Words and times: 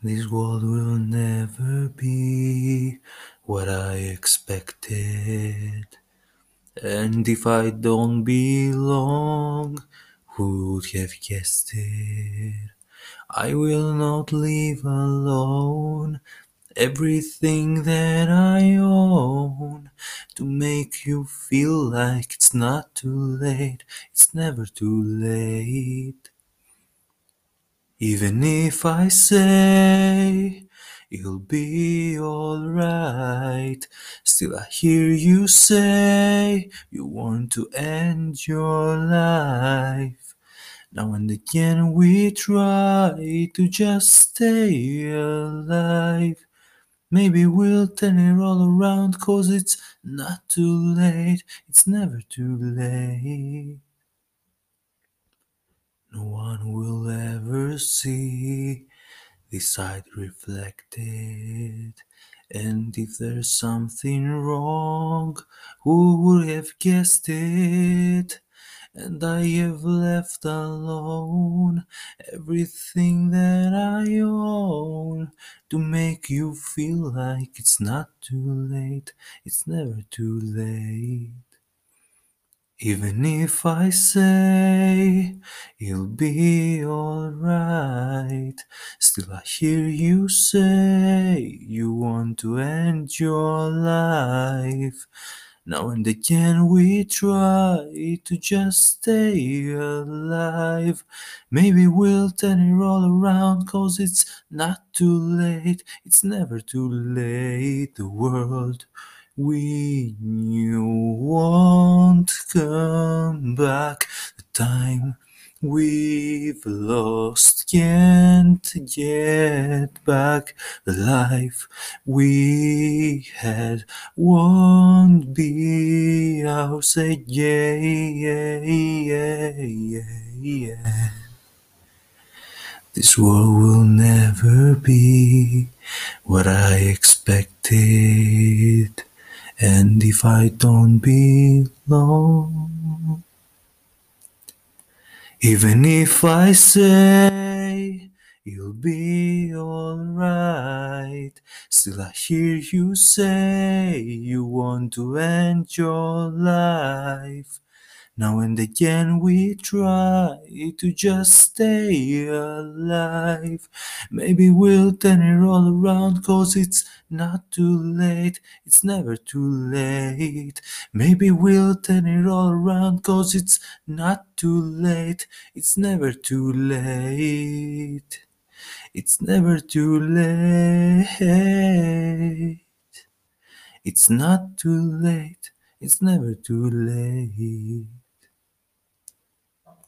This 0.00 0.28
world 0.28 0.62
will 0.62 0.96
never 0.96 1.88
be 1.88 2.98
what 3.42 3.68
I 3.68 3.94
expected. 3.96 5.86
And 6.80 7.28
if 7.28 7.48
I 7.48 7.70
don't 7.70 8.22
belong, 8.22 9.82
who 10.36 10.74
would 10.74 10.86
have 10.92 11.14
guessed 11.20 11.72
it? 11.74 12.70
I 13.28 13.54
will 13.54 13.92
not 13.92 14.30
live 14.30 14.84
alone. 14.84 16.20
Everything 16.76 17.82
that 17.82 18.28
I 18.28 18.76
own 18.76 19.90
to 20.36 20.44
make 20.44 21.06
you 21.06 21.24
feel 21.24 21.90
like 21.90 22.34
it's 22.34 22.54
not 22.54 22.94
too 22.94 23.18
late. 23.18 23.82
It's 24.12 24.32
never 24.32 24.64
too 24.64 25.02
late. 25.02 26.30
Even 28.00 28.44
if 28.44 28.86
I 28.86 29.08
say 29.08 30.68
it'll 31.10 31.40
be 31.40 32.16
alright, 32.18 33.88
still 34.22 34.56
I 34.56 34.66
hear 34.70 35.08
you 35.10 35.48
say 35.48 36.70
you 36.90 37.04
want 37.04 37.50
to 37.54 37.68
end 37.74 38.46
your 38.46 38.96
life. 38.96 40.36
Now 40.92 41.12
and 41.14 41.28
again 41.28 41.92
we 41.92 42.30
try 42.30 43.50
to 43.54 43.68
just 43.68 44.10
stay 44.10 45.10
alive. 45.10 46.46
Maybe 47.10 47.46
we'll 47.46 47.88
turn 47.88 48.18
it 48.20 48.40
all 48.40 48.64
around 48.64 49.20
cause 49.20 49.50
it's 49.50 49.76
not 50.04 50.48
too 50.48 50.94
late, 50.94 51.42
it's 51.68 51.86
never 51.88 52.20
too 52.28 52.56
late. 52.60 53.80
No 56.12 56.24
one 56.24 56.72
will 56.72 57.08
ever 57.10 57.78
see 57.78 58.86
this 59.50 59.72
side 59.72 60.04
reflected. 60.16 61.94
And 62.50 62.96
if 62.98 63.18
there's 63.18 63.50
something 63.52 64.28
wrong, 64.30 65.36
who 65.82 66.22
would 66.22 66.48
have 66.48 66.78
guessed 66.78 67.28
it? 67.28 68.40
And 68.94 69.22
I 69.24 69.46
have 69.62 69.84
left 69.84 70.44
alone 70.44 71.86
everything 72.32 73.30
that 73.30 73.74
I 73.74 74.18
own 74.20 75.32
to 75.70 75.78
make 75.78 76.30
you 76.30 76.54
feel 76.54 77.12
like 77.14 77.58
it's 77.58 77.80
not 77.80 78.10
too 78.20 78.44
late, 78.52 79.12
it's 79.44 79.66
never 79.66 80.02
too 80.10 80.40
late. 80.42 81.47
Even 82.80 83.24
if 83.24 83.66
I 83.66 83.90
say 83.90 85.36
it'll 85.80 86.06
be 86.06 86.84
alright, 86.84 88.60
still 89.00 89.32
I 89.32 89.42
hear 89.44 89.86
you 89.88 90.28
say 90.28 91.58
you 91.60 91.92
want 91.92 92.38
to 92.40 92.58
end 92.58 93.18
your 93.18 93.70
life. 93.70 95.06
Now 95.66 95.90
and 95.90 96.06
again 96.06 96.68
we 96.68 97.04
try 97.04 98.18
to 98.24 98.36
just 98.38 98.84
stay 98.84 99.72
alive. 99.72 101.04
Maybe 101.50 101.86
we'll 101.86 102.30
turn 102.30 102.60
it 102.60 102.82
all 102.82 103.04
around 103.06 103.66
cause 103.66 103.98
it's 104.00 104.24
not 104.50 104.92
too 104.92 105.18
late, 105.18 105.82
it's 106.04 106.22
never 106.24 106.60
too 106.60 106.88
late. 106.90 107.96
The 107.96 108.08
world 108.08 108.86
we 109.36 110.16
knew 110.20 110.84
won't 112.28 112.48
come 112.48 113.54
back. 113.54 114.06
The 114.36 114.44
time 114.52 115.16
we've 115.62 116.64
lost 116.66 117.70
can't 117.70 118.70
get 118.86 120.04
back. 120.04 120.54
The 120.84 120.92
life 120.92 121.68
we 122.04 123.26
had 123.36 123.84
won't 124.16 125.34
be 125.34 126.44
ours 126.46 126.96
again. 126.96 128.64
This 132.94 133.16
world 133.16 133.62
will 133.62 133.84
never 133.84 134.74
be 134.74 135.68
what 136.24 136.46
I 136.46 136.78
expected. 136.78 139.04
And 139.60 140.02
if 140.04 140.24
I 140.24 140.48
don't 140.48 140.98
belong, 140.98 141.88
even 145.40 145.84
if 145.84 146.24
I 146.24 146.52
say 146.52 148.10
you'll 148.44 148.72
be 148.72 149.52
alright, 149.54 151.32
still 151.68 152.00
I 152.02 152.12
hear 152.12 152.56
you 152.56 152.94
say 152.94 153.98
you 154.00 154.44
want 154.44 154.92
to 154.94 155.18
end 155.18 155.76
your 155.76 156.30
life. 156.30 157.58
Now 158.18 158.40
and 158.40 158.58
again 158.58 159.18
we 159.20 159.54
try 159.54 160.36
to 160.78 160.92
just 160.92 161.32
stay 161.32 162.26
alive. 162.28 163.66
Maybe 164.10 164.50
we'll 164.50 164.92
turn 164.92 165.22
it 165.22 165.42
all 165.46 165.66
around 165.74 166.22
cause 166.24 166.54
it's 166.56 166.84
not 167.08 167.50
too 167.50 167.78
late, 167.82 168.40
it's 168.66 168.84
never 168.84 169.16
too 169.16 169.48
late. 169.76 170.60
Maybe 170.92 171.30
we'll 171.30 171.76
turn 171.76 172.06
it 172.06 172.26
all 172.28 172.50
around 172.50 173.02
cause 173.04 173.34
it's 173.34 173.58
not 173.86 174.36
too 174.36 174.60
late, 174.60 175.26
it's 175.54 175.76
never 175.78 176.12
too 176.12 176.52
late. 176.52 178.26
It's 178.94 179.20
never 179.22 179.60
too 179.60 180.00
late. 180.00 181.08
It's 183.84 184.08
not 184.08 184.56
too 184.56 184.80
late, 184.80 185.50
it's 185.80 186.00
never 186.00 186.32
too 186.36 186.70
late. 186.70 187.86